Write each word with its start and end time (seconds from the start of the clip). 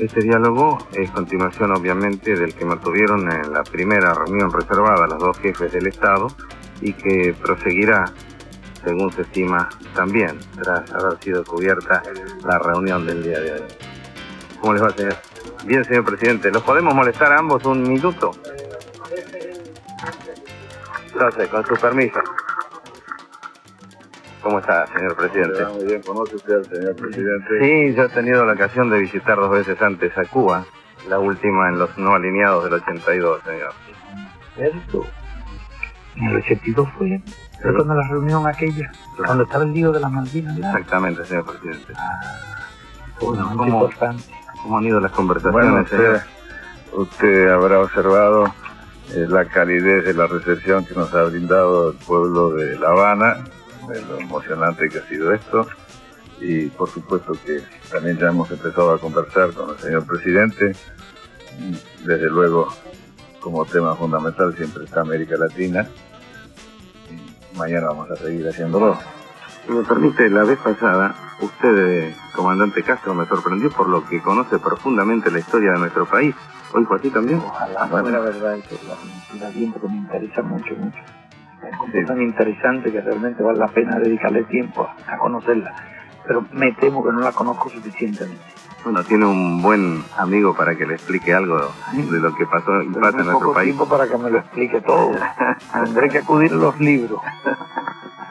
Este 0.00 0.22
diálogo 0.22 0.78
es 0.94 1.10
continuación 1.10 1.72
obviamente 1.72 2.34
del 2.34 2.54
que 2.54 2.64
mantuvieron 2.64 3.30
en 3.30 3.52
la 3.52 3.62
primera 3.62 4.14
reunión 4.14 4.50
reservada 4.50 5.04
a 5.04 5.06
los 5.06 5.18
dos 5.18 5.38
jefes 5.40 5.72
del 5.72 5.88
Estado 5.88 6.28
y 6.80 6.94
que 6.94 7.34
proseguirá, 7.34 8.06
según 8.82 9.12
se 9.12 9.20
estima, 9.22 9.68
también 9.94 10.38
tras 10.54 10.90
haber 10.92 11.18
sido 11.22 11.44
cubierta 11.44 12.02
la 12.46 12.58
reunión 12.58 13.04
del 13.04 13.22
día 13.22 13.40
de 13.40 13.52
hoy. 13.52 13.62
¿Cómo 14.58 14.72
les 14.72 14.82
va, 14.82 14.90
señor? 14.90 15.16
Bien, 15.66 15.84
señor 15.84 16.06
presidente, 16.06 16.50
¿los 16.50 16.62
podemos 16.62 16.94
molestar 16.94 17.32
a 17.32 17.38
ambos 17.38 17.62
un 17.66 17.82
minuto? 17.82 18.30
Entonces, 21.12 21.48
con 21.48 21.66
su 21.66 21.74
permiso. 21.74 22.20
¿Cómo 24.50 24.58
está, 24.58 24.84
señor 24.88 25.14
presidente? 25.14 25.64
Muy 25.66 25.84
bien, 25.84 26.02
¿conoce 26.02 26.34
usted 26.34 26.54
al 26.54 26.64
señor 26.64 26.96
presidente? 26.96 27.60
Sí, 27.60 27.94
yo 27.94 28.02
he 28.02 28.08
tenido 28.08 28.44
la 28.44 28.54
ocasión 28.54 28.90
de 28.90 28.98
visitar 28.98 29.36
dos 29.36 29.48
veces 29.48 29.80
antes 29.80 30.18
a 30.18 30.24
Cuba, 30.24 30.64
la 31.08 31.20
última 31.20 31.68
en 31.68 31.78
los 31.78 31.96
no 31.96 32.16
alineados 32.16 32.64
del 32.64 32.72
82, 32.72 33.42
señor. 33.44 33.72
¿Cierto? 34.56 35.06
En 36.16 36.24
el 36.24 36.36
82 36.38 36.88
fue, 36.98 37.22
fue 37.62 37.74
cuando 37.76 37.94
la 37.94 38.08
reunión 38.08 38.44
aquella, 38.44 38.90
cuando 39.24 39.44
estaba 39.44 39.62
el 39.62 39.72
lío 39.72 39.92
de 39.92 40.00
las 40.00 40.10
Malvinas. 40.10 40.56
¿verdad? 40.56 40.70
Exactamente, 40.78 41.24
señor 41.26 41.44
presidente. 41.44 41.92
Bueno, 43.20 43.52
¿cómo? 43.56 43.66
importante. 43.66 44.24
¿Cómo 44.64 44.78
han 44.78 44.84
ido 44.84 44.98
las 44.98 45.12
conversaciones, 45.12 45.70
Bueno, 45.70 45.82
usted, 45.82 46.22
usted 46.92 47.48
habrá 47.50 47.78
observado 47.78 48.52
eh, 49.14 49.26
la 49.28 49.44
calidez 49.44 50.06
de 50.06 50.14
la 50.14 50.26
recepción 50.26 50.84
que 50.84 50.94
nos 50.94 51.14
ha 51.14 51.22
brindado 51.22 51.92
el 51.92 51.98
pueblo 51.98 52.50
de 52.50 52.76
La 52.80 52.88
Habana, 52.88 53.44
de 53.90 54.02
lo 54.02 54.20
emocionante 54.20 54.88
que 54.88 54.98
ha 54.98 55.06
sido 55.06 55.32
esto, 55.32 55.66
y 56.40 56.66
por 56.68 56.88
supuesto 56.88 57.32
que 57.44 57.62
también 57.90 58.16
ya 58.18 58.28
hemos 58.28 58.50
empezado 58.50 58.92
a 58.92 58.98
conversar 58.98 59.52
con 59.52 59.70
el 59.70 59.78
señor 59.78 60.06
presidente. 60.06 60.74
Desde 62.04 62.30
luego, 62.30 62.68
como 63.40 63.64
tema 63.66 63.94
fundamental 63.94 64.54
siempre 64.56 64.84
está 64.84 65.00
América 65.02 65.36
Latina. 65.36 65.86
Y 67.10 67.56
mañana 67.58 67.88
vamos 67.88 68.10
a 68.10 68.16
seguir 68.16 68.48
haciéndolo. 68.48 68.98
Si 69.66 69.72
me 69.72 69.82
permite, 69.82 70.30
la 70.30 70.44
vez 70.44 70.58
pasada, 70.58 71.14
usted, 71.40 71.76
eh, 71.76 72.16
comandante 72.34 72.82
Castro, 72.82 73.14
me 73.14 73.26
sorprendió 73.26 73.70
por 73.70 73.88
lo 73.88 74.06
que 74.06 74.22
conoce 74.22 74.58
profundamente 74.58 75.30
la 75.30 75.40
historia 75.40 75.72
de 75.72 75.78
nuestro 75.78 76.06
país. 76.06 76.34
¿Hoy 76.72 76.84
fue 76.84 76.96
así 76.96 77.10
también? 77.10 77.38
Ojalá 77.38 77.86
fuera 77.88 78.20
verdad 78.20 78.56
eso, 78.56 78.78
la 79.38 79.50
tiempo 79.50 79.80
que 79.80 79.88
me 79.88 79.96
interesa 79.96 80.42
mucho, 80.42 80.74
mucho. 80.76 80.98
Es 81.92 82.06
tan 82.06 82.22
interesante 82.22 82.90
que 82.90 83.00
realmente 83.00 83.42
vale 83.42 83.58
la 83.58 83.68
pena 83.68 83.98
dedicarle 83.98 84.44
tiempo 84.44 84.88
a, 85.06 85.14
a 85.14 85.18
conocerla. 85.18 85.74
Pero 86.26 86.44
me 86.52 86.72
temo 86.72 87.04
que 87.04 87.12
no 87.12 87.20
la 87.20 87.32
conozco 87.32 87.68
suficientemente. 87.70 88.44
Bueno, 88.84 89.04
tiene 89.04 89.26
un 89.26 89.60
buen 89.60 90.02
amigo 90.16 90.54
para 90.54 90.74
que 90.74 90.86
le 90.86 90.94
explique 90.94 91.34
algo 91.34 91.70
de 91.92 92.18
lo 92.18 92.34
que 92.34 92.46
pasó 92.46 92.66
pasa 92.66 92.82
en 92.82 92.92
nuestro 92.92 93.38
poco 93.40 93.52
país. 93.52 93.66
tiempo 93.66 93.88
para 93.88 94.06
que 94.06 94.16
me 94.16 94.30
lo 94.30 94.38
explique 94.38 94.80
todo. 94.80 95.12
Tendré 95.84 96.08
que 96.08 96.18
acudir 96.18 96.52
a 96.52 96.56
los 96.56 96.80
libros. 96.80 97.20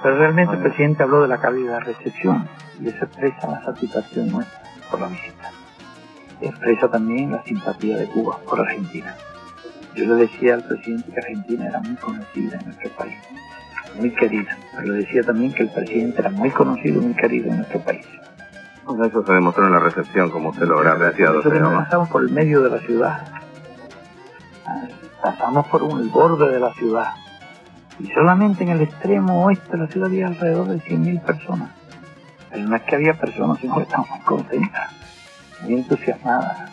Pero 0.01 0.17
realmente 0.17 0.55
el 0.55 0.61
presidente 0.61 1.03
habló 1.03 1.21
de 1.21 1.27
la 1.27 1.39
calidad 1.39 1.79
de 1.79 1.93
recepción 1.93 2.47
y 2.79 2.87
eso 2.87 3.05
expresa 3.05 3.47
la 3.47 3.63
satisfacción 3.63 4.29
nuestra 4.29 4.59
por 4.89 5.01
la 5.01 5.07
visita. 5.07 5.51
Expresa 6.41 6.89
también 6.89 7.31
la 7.31 7.43
simpatía 7.43 7.97
de 7.97 8.07
Cuba 8.07 8.39
por 8.47 8.59
Argentina. 8.61 9.15
Yo 9.99 10.05
le 10.15 10.21
decía 10.27 10.53
al 10.55 10.63
presidente 10.63 11.11
que 11.11 11.19
Argentina 11.19 11.67
era 11.67 11.79
muy 11.81 11.95
conocida 11.95 12.57
en 12.57 12.65
nuestro 12.65 12.89
país, 12.91 13.17
muy 13.95 14.11
querida. 14.11 14.57
Pero 14.75 14.93
le 14.93 14.99
decía 14.99 15.23
también 15.23 15.51
que 15.53 15.63
el 15.63 15.69
presidente 15.69 16.21
era 16.21 16.29
muy 16.29 16.49
conocido 16.51 17.01
muy 17.01 17.13
querido 17.15 17.49
en 17.49 17.57
nuestro 17.57 17.79
país. 17.81 18.05
Bueno, 18.85 19.05
eso 19.05 19.25
se 19.25 19.33
demostró 19.33 19.65
en 19.67 19.73
la 19.73 19.79
recepción, 19.79 20.29
como 20.31 20.49
usted 20.49 20.65
lo 20.67 20.77
habrá 20.77 20.93
apreciado, 20.93 21.35
Nosotros 21.43 21.73
pasamos 21.73 22.09
por 22.09 22.23
el 22.23 22.29
medio 22.31 22.61
de 22.61 22.69
la 22.69 22.79
ciudad. 22.79 23.27
Ah, 24.65 24.81
Pasamos 25.21 25.67
por 25.67 25.83
un- 25.83 26.09
borde 26.11 26.49
de 26.53 26.59
la 26.59 26.73
ciudad. 26.75 27.09
Y 27.99 28.07
solamente 28.13 28.63
en 28.63 28.69
el 28.69 28.81
extremo 28.81 29.43
oeste 29.45 29.71
de 29.73 29.77
la 29.79 29.87
ciudad 29.87 30.07
había 30.07 30.27
alrededor 30.27 30.67
de 30.69 30.79
100.000 30.79 31.19
personas. 31.21 31.69
Pero 32.49 32.63
no 32.69 32.75
es 32.77 32.81
que 32.83 32.95
había 32.95 33.13
personas, 33.15 33.57
sino 33.59 33.75
que 33.75 33.81
estaban 33.83 34.05
muy 34.09 34.19
contentas, 34.21 34.91
muy 35.61 35.73
entusiasmadas. 35.73 36.71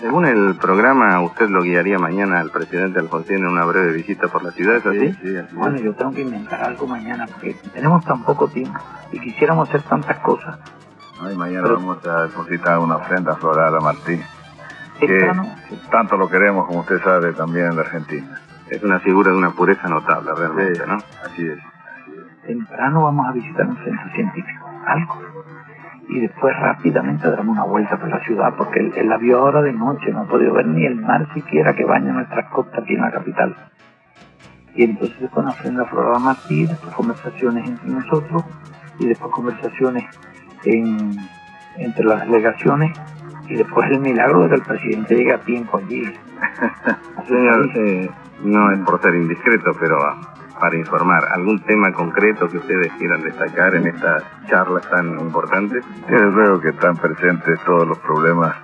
Según 0.00 0.24
el 0.24 0.56
programa, 0.56 1.20
usted 1.20 1.48
lo 1.50 1.62
guiaría 1.62 1.98
mañana 1.98 2.40
al 2.40 2.50
presidente 2.50 3.00
Alfonsín 3.00 3.36
en 3.38 3.46
una 3.46 3.64
breve 3.66 3.92
visita 3.92 4.28
por 4.28 4.42
la 4.42 4.50
ciudad, 4.52 4.76
¿es 4.76 4.86
así? 4.86 5.12
Sí, 5.22 5.36
así 5.36 5.54
Bueno, 5.54 5.76
es. 5.76 5.82
yo 5.82 5.94
tengo 5.94 6.12
que 6.12 6.22
inventar 6.22 6.62
algo 6.62 6.86
mañana 6.86 7.26
porque 7.26 7.54
tenemos 7.74 8.02
tan 8.04 8.22
poco 8.24 8.48
tiempo 8.48 8.78
y 9.12 9.20
quisiéramos 9.20 9.68
hacer 9.68 9.82
tantas 9.82 10.18
cosas. 10.20 10.58
Ay, 11.22 11.36
mañana 11.36 11.62
Pero- 11.64 11.74
vamos 11.76 12.06
a 12.06 12.22
depositar 12.22 12.78
una 12.78 12.96
ofrenda 12.96 13.36
floral 13.36 13.74
a 13.76 13.80
Martín. 13.80 14.22
que 14.98 15.06
Temprano, 15.06 15.46
tanto 15.90 16.16
lo 16.18 16.28
queremos, 16.28 16.66
como 16.66 16.80
usted 16.80 17.02
sabe, 17.02 17.32
también 17.32 17.66
en 17.68 17.76
la 17.76 17.82
Argentina. 17.82 18.38
Es 18.68 18.82
una 18.82 19.00
figura 19.00 19.30
de 19.30 19.36
una 19.38 19.50
pureza 19.50 19.88
notable, 19.88 20.30
realmente, 20.36 20.74
Sí. 20.74 20.82
¿no? 20.86 20.96
Así 21.24 21.46
es. 21.46 21.58
temprano 22.46 23.04
vamos 23.04 23.26
a 23.28 23.32
visitar 23.32 23.66
un 23.66 23.76
centro 23.84 24.10
científico, 24.14 24.68
algo. 24.86 25.22
Y 26.12 26.20
después 26.20 26.52
rápidamente 26.58 27.28
daremos 27.30 27.52
una 27.56 27.64
vuelta 27.64 27.96
por 27.96 28.08
la 28.08 28.18
ciudad, 28.24 28.52
porque 28.58 28.80
él, 28.80 29.08
la 29.08 29.16
vio 29.16 29.38
ahora 29.38 29.62
de 29.62 29.72
noche, 29.72 30.10
no 30.12 30.22
ha 30.22 30.24
podido 30.26 30.54
ver 30.54 30.66
ni 30.66 30.84
el 30.84 30.96
mar 30.96 31.26
siquiera 31.34 31.72
que 31.74 31.84
baña 31.84 32.12
nuestras 32.12 32.48
costas 32.50 32.82
aquí 32.82 32.94
en 32.94 33.00
la 33.02 33.12
capital. 33.12 33.54
Y 34.74 34.84
entonces 34.84 35.30
una 35.36 35.50
ofrenda 35.50 35.84
floral 35.84 36.20
Martí, 36.20 36.66
después 36.66 36.94
conversaciones 36.94 37.64
entre 37.68 37.90
nosotros, 37.90 38.44
y 38.98 39.06
después 39.06 39.30
conversaciones 39.32 40.04
en- 40.64 41.16
entre 41.76 42.04
las 42.04 42.26
delegaciones, 42.26 42.90
y 43.48 43.54
después 43.56 43.88
el 43.90 44.00
milagro 44.00 44.42
de 44.42 44.48
que 44.48 44.54
el 44.56 44.62
presidente 44.62 45.14
llegue 45.16 45.32
a 45.34 45.38
tiempo 45.38 45.78
allí. 45.78 46.02
Señor, 47.28 47.68
eh, 47.76 48.10
no 48.44 48.72
es 48.72 48.80
por 48.80 49.00
ser 49.00 49.14
indiscreto, 49.14 49.72
pero 49.78 49.96
para 50.60 50.76
informar, 50.76 51.24
¿algún 51.32 51.58
tema 51.60 51.92
concreto 51.92 52.48
que 52.48 52.58
ustedes 52.58 52.92
quieran 52.98 53.22
destacar 53.22 53.74
en 53.74 53.86
estas 53.86 54.22
charlas 54.48 54.88
tan 54.90 55.18
importantes? 55.18 55.84
Desde 56.08 56.30
luego 56.30 56.60
que 56.60 56.68
están 56.68 56.96
presentes 56.96 57.58
todos 57.64 57.88
los 57.88 57.98
problemas 57.98 58.54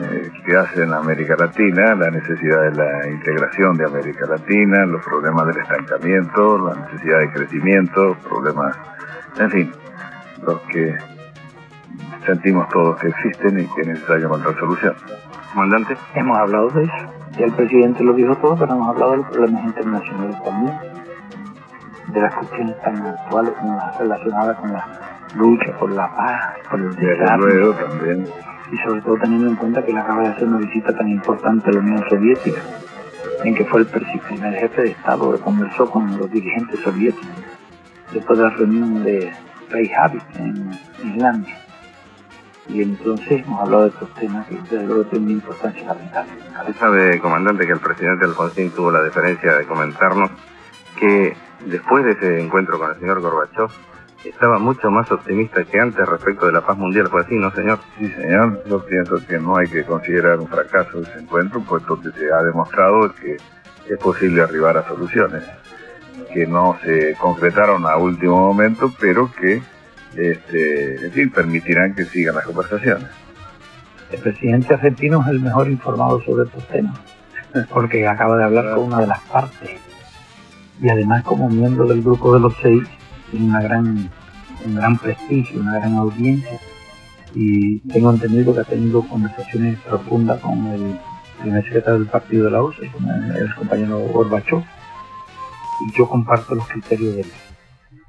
eh, 0.00 0.30
que 0.46 0.56
hacen 0.56 0.92
América 0.92 1.36
Latina, 1.38 1.94
la 1.94 2.10
necesidad 2.10 2.62
de 2.62 2.72
la 2.72 3.08
integración 3.08 3.76
de 3.76 3.84
América 3.84 4.26
Latina, 4.26 4.86
los 4.86 5.04
problemas 5.04 5.46
del 5.48 5.58
estancamiento, 5.58 6.58
la 6.58 6.74
necesidad 6.74 7.18
de 7.18 7.32
crecimiento, 7.32 8.16
problemas, 8.28 8.76
en 9.38 9.50
fin, 9.50 9.72
los 10.46 10.60
que 10.62 10.96
sentimos 12.24 12.68
todos 12.68 12.98
que 13.00 13.08
existen 13.08 13.60
y 13.60 13.66
que 13.66 13.80
es 13.82 13.88
necesario 13.88 14.26
encontrar 14.26 14.58
solución. 14.58 14.94
Comandante, 15.52 15.96
Hemos 16.14 16.38
hablado 16.38 16.68
de 16.70 16.84
eso. 16.84 16.94
Ya 17.38 17.44
el 17.46 17.52
presidente 17.52 18.04
lo 18.04 18.12
dijo 18.14 18.34
todo, 18.36 18.56
pero 18.56 18.72
hemos 18.72 18.88
hablado 18.88 19.10
de 19.12 19.16
los 19.18 19.26
problemas 19.26 19.64
internacionales 19.64 20.42
también. 20.44 20.99
De 22.12 22.20
las 22.20 22.34
cuestiones 22.34 22.80
tan 22.82 23.06
actuales 23.06 23.52
como 23.58 23.76
las 23.76 23.98
relacionadas 23.98 24.56
con 24.58 24.72
la 24.72 24.86
lucha 25.36 25.72
por 25.78 25.90
la 25.92 26.14
paz, 26.16 26.54
por 26.68 26.80
el 26.80 26.96
también 26.96 28.26
y 28.72 28.76
sobre 28.78 29.00
todo 29.02 29.16
teniendo 29.18 29.48
en 29.48 29.56
cuenta 29.56 29.84
que 29.84 29.90
él 29.90 29.98
acaba 29.98 30.22
de 30.22 30.28
hacer 30.28 30.46
una 30.46 30.58
visita 30.58 30.96
tan 30.96 31.08
importante 31.08 31.70
a 31.70 31.72
la 31.72 31.80
Unión 31.80 32.04
Soviética, 32.08 32.60
en 33.44 33.54
que 33.54 33.64
fue 33.64 33.80
el 33.80 33.86
primer 33.86 34.54
jefe 34.54 34.82
de 34.82 34.90
Estado 34.90 35.32
que 35.32 35.40
conversó 35.40 35.90
con 35.90 36.16
los 36.16 36.30
dirigentes 36.30 36.80
soviéticos 36.80 37.28
después 38.12 38.38
de 38.38 38.44
la 38.44 38.50
reunión 38.50 39.04
de 39.04 39.32
Reykjavik 39.70 40.22
en 40.36 40.70
Islandia. 41.04 41.56
Y 42.68 42.82
entonces 42.82 43.42
hemos 43.44 43.60
hablado 43.60 43.82
de 43.84 43.88
estos 43.88 44.14
temas 44.14 44.46
que 44.46 44.56
desde 44.56 44.86
luego 44.86 45.04
tienen 45.04 45.30
importancia 45.30 45.86
capital. 45.86 46.26
usted 46.60 46.76
sabe, 46.76 47.18
comandante, 47.18 47.66
que 47.66 47.72
el 47.72 47.80
presidente 47.80 48.26
Alfonsín 48.26 48.70
tuvo 48.70 48.92
la 48.92 49.02
deferencia 49.02 49.54
de 49.54 49.66
comentarnos 49.66 50.30
que 51.00 51.36
después 51.66 52.04
de 52.04 52.12
ese 52.12 52.40
encuentro 52.40 52.78
con 52.78 52.90
el 52.90 52.98
señor 53.00 53.20
Gorbachev, 53.20 53.70
estaba 54.24 54.58
mucho 54.58 54.90
más 54.90 55.10
optimista 55.10 55.64
que 55.64 55.80
antes 55.80 56.06
respecto 56.06 56.46
de 56.46 56.52
la 56.52 56.60
paz 56.60 56.76
mundial. 56.76 57.08
¿Fue 57.08 57.22
así, 57.22 57.36
no, 57.36 57.50
señor? 57.52 57.78
Sí, 57.98 58.06
señor. 58.08 58.62
Yo 58.66 58.84
pienso 58.84 59.16
que 59.26 59.38
no 59.38 59.56
hay 59.56 59.66
que 59.66 59.82
considerar 59.84 60.38
un 60.38 60.46
fracaso 60.46 61.00
ese 61.00 61.20
encuentro, 61.20 61.60
puesto 61.62 61.98
que 62.00 62.10
se 62.10 62.30
ha 62.30 62.42
demostrado 62.42 63.12
que 63.14 63.36
es 63.88 63.98
posible 63.98 64.42
arribar 64.42 64.76
a 64.76 64.86
soluciones 64.86 65.42
que 66.32 66.46
no 66.46 66.76
se 66.84 67.16
concretaron 67.18 67.86
a 67.86 67.96
último 67.96 68.36
momento, 68.38 68.92
pero 69.00 69.30
que, 69.32 69.62
este, 70.16 71.06
en 71.06 71.12
fin, 71.12 71.30
permitirán 71.30 71.94
que 71.94 72.04
sigan 72.04 72.36
las 72.36 72.44
conversaciones. 72.44 73.08
El 74.10 74.20
presidente 74.20 74.74
argentino 74.74 75.22
es 75.22 75.28
el 75.28 75.40
mejor 75.40 75.68
informado 75.68 76.20
sobre 76.22 76.44
estos 76.46 76.66
temas, 76.68 76.98
porque 77.72 78.06
acaba 78.06 78.36
de 78.36 78.44
hablar 78.44 78.74
con 78.74 78.84
una 78.84 79.00
de 79.00 79.06
las 79.06 79.20
partes. 79.20 79.89
Y 80.80 80.88
además 80.88 81.22
como 81.24 81.48
miembro 81.48 81.86
del 81.86 82.02
grupo 82.02 82.32
de 82.32 82.40
los 82.40 82.54
seis, 82.62 82.82
tiene 83.30 83.46
una 83.46 83.60
gran, 83.60 84.10
un 84.64 84.74
gran 84.74 84.96
prestigio, 84.98 85.60
una 85.60 85.78
gran 85.78 85.94
audiencia. 85.96 86.58
Y 87.34 87.80
tengo 87.80 88.10
entendido 88.10 88.54
que 88.54 88.60
ha 88.60 88.64
tenido 88.64 89.02
conversaciones 89.02 89.78
profundas 89.80 90.40
con 90.40 90.66
el 90.68 90.98
primer 91.40 91.62
secretario 91.64 92.00
del 92.00 92.08
partido 92.08 92.46
de 92.46 92.50
la 92.50 92.62
UCE, 92.62 92.90
con 92.92 93.08
el, 93.08 93.54
compañero 93.54 93.98
Gorbachev. 94.12 94.60
Y 94.60 95.96
yo 95.96 96.08
comparto 96.08 96.54
los 96.54 96.66
criterios 96.68 97.14
de 97.14 97.20
él. 97.22 97.32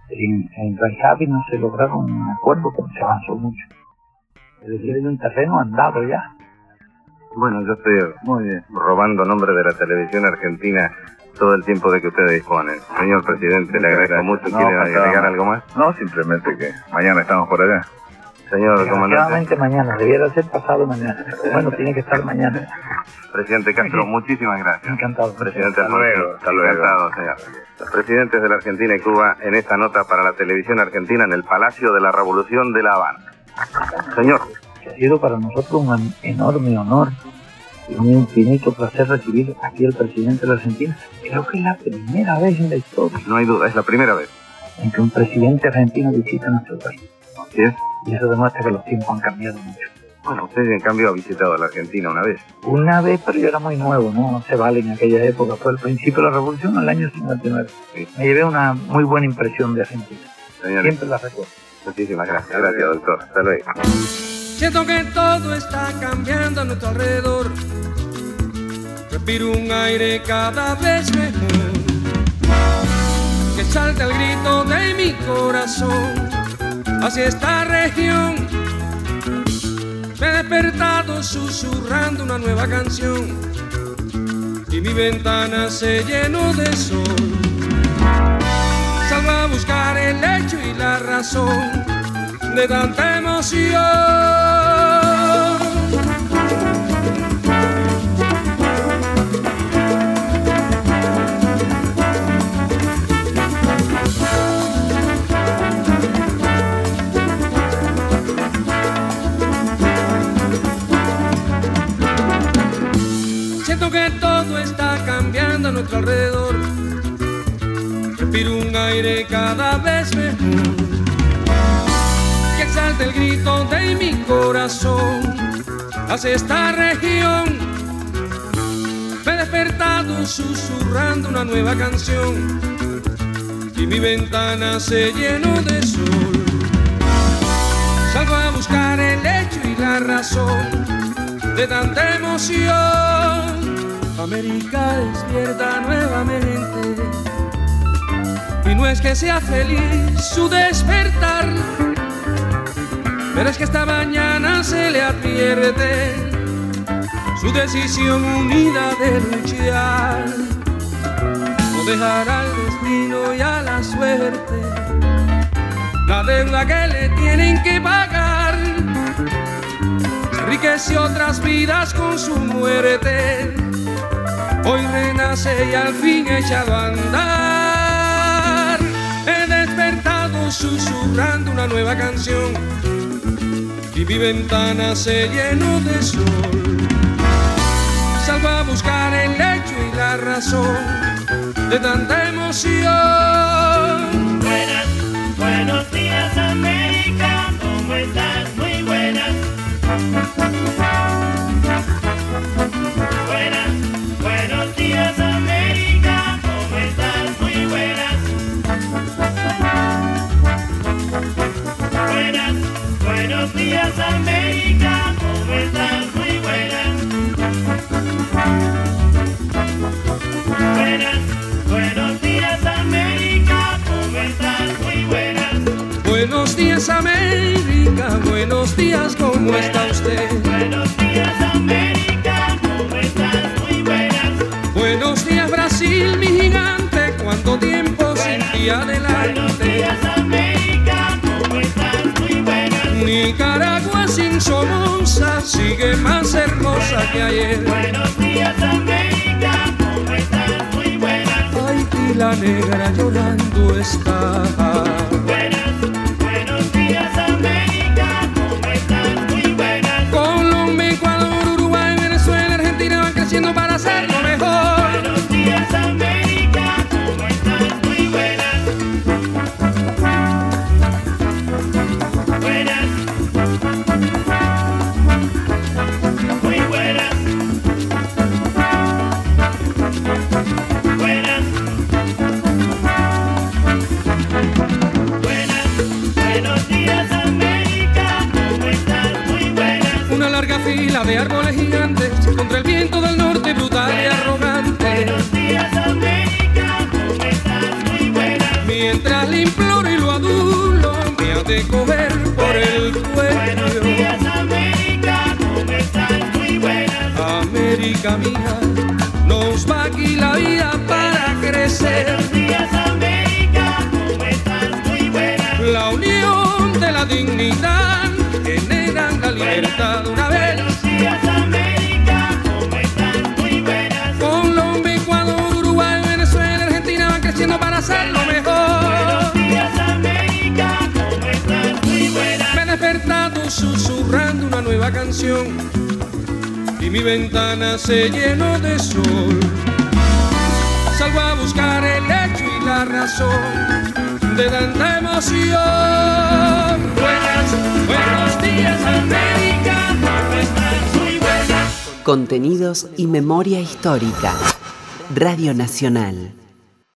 En, 0.10 0.50
en 0.58 0.78
Reykjavik 0.78 1.30
no 1.30 1.44
se 1.50 1.58
lograron 1.58 2.12
un 2.12 2.30
acuerdo, 2.32 2.74
pero 2.76 2.88
se 2.94 3.02
avanzó 3.02 3.36
mucho. 3.36 3.64
Es 4.62 4.70
decir, 4.70 4.96
hay 4.96 5.06
un 5.06 5.18
terreno 5.18 5.60
andado 5.60 6.04
ya. 6.04 6.36
Bueno, 7.36 7.66
yo 7.66 7.74
estoy 7.74 8.00
muy 8.24 8.44
bien. 8.44 8.64
robando 8.70 9.24
nombre 9.24 9.54
de 9.54 9.64
la 9.64 9.74
televisión 9.74 10.26
argentina 10.26 10.92
todo 11.42 11.56
el 11.56 11.64
tiempo 11.64 11.92
de 11.92 12.00
que 12.00 12.08
ustedes 12.10 12.34
disponen. 12.34 12.80
Señor 13.00 13.26
presidente, 13.26 13.80
le 13.80 13.88
agradezco 13.88 14.24
mucho. 14.24 14.44
¿Quiere 14.44 14.78
agregar 14.78 15.26
algo 15.26 15.46
más? 15.46 15.64
No, 15.76 15.92
simplemente 15.96 16.56
que 16.56 16.72
mañana 16.94 17.22
estamos 17.22 17.50
por 17.50 17.60
allá. 17.64 17.82
Señor 18.48 18.88
comandante. 18.88 19.56
mañana, 19.56 19.98
debiera 19.98 20.30
ser 20.36 20.46
pasado 20.52 20.86
mañana. 20.86 21.26
Bueno, 21.52 21.72
tiene 21.72 21.96
que 21.96 22.02
estar 22.02 22.24
mañana. 22.24 22.68
Presidente 23.34 23.74
Castro, 23.74 24.06
muchísimas 24.06 24.60
gracias. 24.60 24.94
Encantado. 24.94 25.34
Presidente 25.34 25.82
hasta 25.82 25.98
luego, 25.98 26.36
hasta 26.36 26.52
luego. 26.52 26.74
Encantado, 26.74 27.14
señor. 27.16 27.36
Los 27.80 27.90
presidentes 27.90 28.42
de 28.44 28.50
la 28.50 28.56
Argentina 28.56 28.96
y 28.96 29.00
Cuba 29.00 29.38
en 29.42 29.56
esta 29.56 29.78
nota 29.78 30.04
para 30.04 30.22
la 30.22 30.34
televisión 30.34 30.80
argentina 30.80 31.24
en 31.24 31.34
el 31.34 31.44
Palacio 31.44 31.92
de 31.92 32.02
la 32.02 32.12
Revolución 32.12 32.72
de 32.72 32.84
La 32.84 32.92
Habana. 32.92 33.20
Señor. 34.16 34.42
Ha 34.88 34.92
sido 34.92 35.20
para 35.20 35.40
nosotros 35.40 35.82
un 35.82 36.14
enorme 36.22 36.78
honor 36.78 37.08
un 37.98 38.12
infinito 38.12 38.74
placer 38.74 39.08
recibir 39.08 39.56
aquí 39.62 39.86
al 39.86 39.94
presidente 39.94 40.42
de 40.42 40.48
la 40.48 40.54
Argentina. 40.54 40.98
Creo 41.22 41.48
que 41.48 41.58
es 41.58 41.64
la 41.64 41.78
primera 41.78 42.40
vez 42.40 42.60
en 42.60 42.70
la 42.70 42.76
historia. 42.76 43.20
No 43.28 43.36
hay 43.36 43.46
duda, 43.46 43.68
es 43.68 43.76
la 43.76 43.84
primera 43.84 44.14
vez. 44.14 44.30
En 44.80 44.92
que 44.92 45.02
un 45.02 45.10
presidente 45.10 45.68
argentino 45.68 46.12
visita 46.12 46.50
nuestro 46.50 46.80
país. 46.80 47.02
¿Sí 47.54 47.62
es? 47.62 47.74
Y 48.06 48.16
eso 48.16 48.28
demuestra 48.28 48.62
que 48.62 48.72
los 48.72 48.84
tiempos 48.86 49.10
han 49.10 49.20
cambiado 49.20 49.58
mucho. 49.60 49.88
Bueno, 50.24 50.46
usted 50.46 50.62
en 50.62 50.80
cambio 50.80 51.10
ha 51.10 51.14
visitado 51.14 51.54
a 51.54 51.58
la 51.58 51.66
Argentina 51.66 52.12
una 52.12 52.22
vez. 52.22 52.40
Una 52.64 53.02
vez, 53.02 53.20
pero 53.26 53.40
yo 53.40 53.48
era 53.48 53.60
muy 53.60 53.76
nuevo, 53.76 54.12
¿no? 54.14 54.32
No 54.32 54.42
se 54.42 54.56
vale 54.56 54.80
en 54.80 54.92
aquella 54.92 55.24
época. 55.26 55.56
Fue 55.56 55.72
el 55.72 55.80
principio 55.80 56.18
de 56.18 56.30
la 56.30 56.30
revolución, 56.30 56.76
en 56.76 56.82
el 56.82 56.90
año 56.90 57.10
59. 57.10 57.70
Me 58.18 58.24
llevé 58.24 58.44
una 58.44 58.74
muy 58.74 59.04
buena 59.04 59.26
impresión 59.26 59.74
de 59.74 59.82
Argentina. 59.82 60.22
Siempre 60.62 61.08
la 61.08 61.18
recuerdo. 61.18 61.52
Muchísimas 61.86 62.28
gracias. 62.28 62.60
Gracias, 62.60 62.86
doctor. 62.88 63.20
Hasta 63.24 63.42
luego. 63.42 63.66
Siento 64.62 64.86
que 64.86 65.04
todo 65.06 65.56
está 65.56 65.92
cambiando 66.00 66.62
a 66.62 66.64
nuestro 66.64 66.90
alrededor. 66.90 67.52
Respiro 69.10 69.54
un 69.54 69.72
aire 69.72 70.22
cada 70.22 70.76
vez 70.76 71.12
mejor. 71.16 71.72
Que 73.56 73.64
salta 73.66 74.04
el 74.04 74.14
grito 74.14 74.64
de 74.66 74.94
mi 74.94 75.14
corazón 75.26 76.30
hacia 77.02 77.26
esta 77.26 77.66
región. 77.66 78.36
Me 80.20 80.28
he 80.28 80.32
despertado 80.32 81.24
susurrando 81.24 82.24
una 82.24 82.38
nueva 82.38 82.68
canción 82.68 83.36
y 84.70 84.80
mi 84.80 84.94
ventana 84.94 85.72
se 85.72 86.04
llenó 86.04 86.54
de 86.54 86.72
sol. 86.78 87.18
Salgo 89.10 89.32
a 89.32 89.48
buscar 89.48 89.98
el 89.98 90.24
hecho 90.24 90.60
y 90.62 90.76
la 90.76 91.00
razón 91.00 91.84
de 92.56 92.68
tanta 92.68 93.18
emoción. 93.18 94.51
Nuestro 115.72 116.00
alrededor. 116.00 116.56
Respiro 118.18 118.58
un 118.58 118.76
aire 118.76 119.26
cada 119.30 119.78
vez 119.78 120.16
mejor. 120.16 120.76
Que 122.58 122.64
exalte 122.64 123.04
el 123.06 123.14
grito 123.14 123.66
de 123.66 123.96
mi 123.96 124.14
corazón 124.24 125.22
hacia 126.10 126.32
esta 126.32 126.72
región. 126.72 127.58
Me 129.26 129.34
he 129.34 129.38
despertado 129.38 130.26
susurrando 130.26 131.30
una 131.30 131.44
nueva 131.44 131.76
canción 131.76 132.60
y 133.76 133.88
mi 133.88 134.00
ventana 134.00 134.80
se 134.80 135.12
llenó 135.14 135.62
de 135.62 135.82
sol. 135.84 136.46
Salgo 138.14 138.36
a 138.36 138.52
buscar 138.52 139.00
el 139.00 139.20
hecho 139.26 139.60
y 139.64 139.80
la 139.80 140.00
razón 140.00 140.86
de 141.56 141.68
tanta 141.68 142.16
emoción 142.16 143.61
América 144.24 144.98
despierta 144.98 145.82
nuevamente. 145.82 147.04
Y 148.70 148.76
no 148.76 148.86
es 148.86 149.02
que 149.02 149.16
sea 149.16 149.42
feliz 149.42 150.22
su 150.22 150.48
despertar, 150.48 151.50
pero 153.34 153.50
es 153.50 153.58
que 153.58 153.64
esta 153.64 153.86
mañana 153.86 154.64
se 154.64 154.92
le 154.92 155.02
advierte 155.02 156.14
su 157.40 157.52
decisión 157.52 158.24
unida 158.24 158.92
de 159.00 159.20
luchar. 159.22 160.26
No 161.74 161.84
dejar 161.86 162.30
al 162.30 162.48
destino 162.66 163.34
y 163.34 163.42
a 163.42 163.62
la 163.64 163.84
suerte 163.84 164.62
la 166.08 166.24
deuda 166.24 166.66
que 166.66 166.88
le 166.94 167.10
tienen 167.16 167.64
que 167.64 167.82
pagar. 167.82 168.56
Enriquece 170.40 170.98
otras 170.98 171.42
vidas 171.42 171.94
con 171.94 172.20
su 172.20 172.36
muerte 172.36 173.41
y 175.34 175.74
al 175.76 175.94
fin 175.94 176.28
echado 176.28 176.76
a 176.76 176.88
andar. 176.88 178.80
He 179.26 179.48
despertado 179.48 180.52
susurrando 180.52 181.52
una 181.52 181.68
nueva 181.68 181.96
canción 181.96 182.52
y 183.96 184.04
mi 184.04 184.18
ventana 184.18 184.94
se 184.94 185.30
llenó 185.30 185.80
de 185.80 186.02
sol. 186.04 186.26
Salgo 188.26 188.50
a 188.50 188.64
buscar 188.64 189.14
el 189.14 189.32
lecho 189.32 189.74
y 189.90 189.96
la 189.96 190.18
razón 190.18 190.76
de 191.70 191.80
tanta 191.80 192.28
emoción. 192.28 193.11
Días 213.54 214.00
América, 214.00 215.16
¿cómo 215.20 215.54
estás? 215.54 216.16
Muy 216.16 216.38
buenas. 216.40 217.02
Buenas, 220.76 221.20
buenos 221.70 222.22
días 222.22 222.66
América, 222.66 223.80
¿cómo 223.88 224.18
estás? 224.20 224.80
Muy 224.84 225.04
buenas. 225.06 226.04
Buenos 226.06 226.56
días 226.56 226.90
América, 226.90 228.20
buenos 228.26 228.76
días, 228.78 229.16
¿cómo 229.16 229.56
está 229.58 229.88
usted? 229.92 230.30
Buenos 230.44 230.98
días 230.98 231.42
América, 231.54 232.58
¿cómo 232.62 232.96
estás? 232.96 233.60
Muy 233.62 233.82
buenas. 233.82 234.74
Buenos 234.74 235.26
días 235.26 235.50
Brasil, 235.50 236.18
mi 236.18 236.28
gigante, 236.28 237.14
cuánto 237.24 237.58
tiempo 237.58 238.16
sin 238.16 238.40
ti 238.52 238.70
adelante. 238.70 239.34
Buenos 239.34 239.60
días 239.60 240.21
Nicaragua 243.24 244.08
sin 244.08 244.42
Somoza 244.42 245.42
sigue 245.42 245.96
más 245.98 246.34
hermosa 246.34 247.08
que 247.12 247.22
ayer. 247.22 247.64
Buenos 247.66 248.18
días 248.18 248.60
América, 248.64 249.52
¿cómo 249.78 250.12
estás? 250.16 250.74
Muy 250.74 250.98
buenas. 250.98 251.56
Haití 251.56 252.14
la 252.16 252.36
negra 252.36 252.92
llorando 252.94 253.78
está. 253.78 254.91
Me 301.52 301.58
ha 301.58 301.64
de 301.64 301.68
coger 301.68 302.12
por 302.36 302.56
el 302.56 302.92
Buenos 302.92 303.72
cuello. 303.72 303.82
días 303.82 304.26
América, 304.26 305.36
¿cómo 305.38 305.72
estás? 305.72 306.36
Muy 306.38 306.58
buenas. 306.58 307.20
América 307.20 308.18
mía, 308.18 308.60
nos 309.26 309.70
va 309.70 309.84
aquí 309.86 310.16
la 310.16 310.36
vida 310.36 310.72
para 310.88 311.36
crecer. 311.42 312.06
Buenos 312.06 312.32
días 312.32 312.74
América, 312.74 313.78
¿cómo 313.92 314.26
estás? 314.26 314.88
Muy 314.88 315.10
buenas. 315.10 315.60
La 315.60 315.90
unión 315.90 316.80
de 316.80 316.92
la 316.92 317.06
dignidad 317.06 318.11
una 334.52 334.62
nueva 334.62 334.92
canción 334.92 335.48
y 336.82 336.90
mi 336.90 337.00
ventana 337.00 337.78
se 337.78 338.10
llenó 338.10 338.60
de 338.60 338.78
sol. 338.80 339.40
Salgo 340.98 341.20
a 341.20 341.36
buscar 341.36 341.82
el 341.86 342.04
hecho 342.04 342.44
y 342.44 342.66
la 342.66 342.84
razón 342.84 344.36
de 344.36 344.50
tanta 344.50 345.00
emoción. 345.00 346.82
Buenas, 346.96 347.88
buenos 347.88 348.42
días 348.42 348.82
América, 348.84 349.96
¿cómo 350.02 350.34
estás? 350.42 350.96
Muy. 350.96 352.04
Contenidos 352.04 352.88
y 352.98 353.08
memoria 353.08 353.62
histórica. 353.62 354.34
Radio 355.16 355.54
Nacional. 355.54 356.41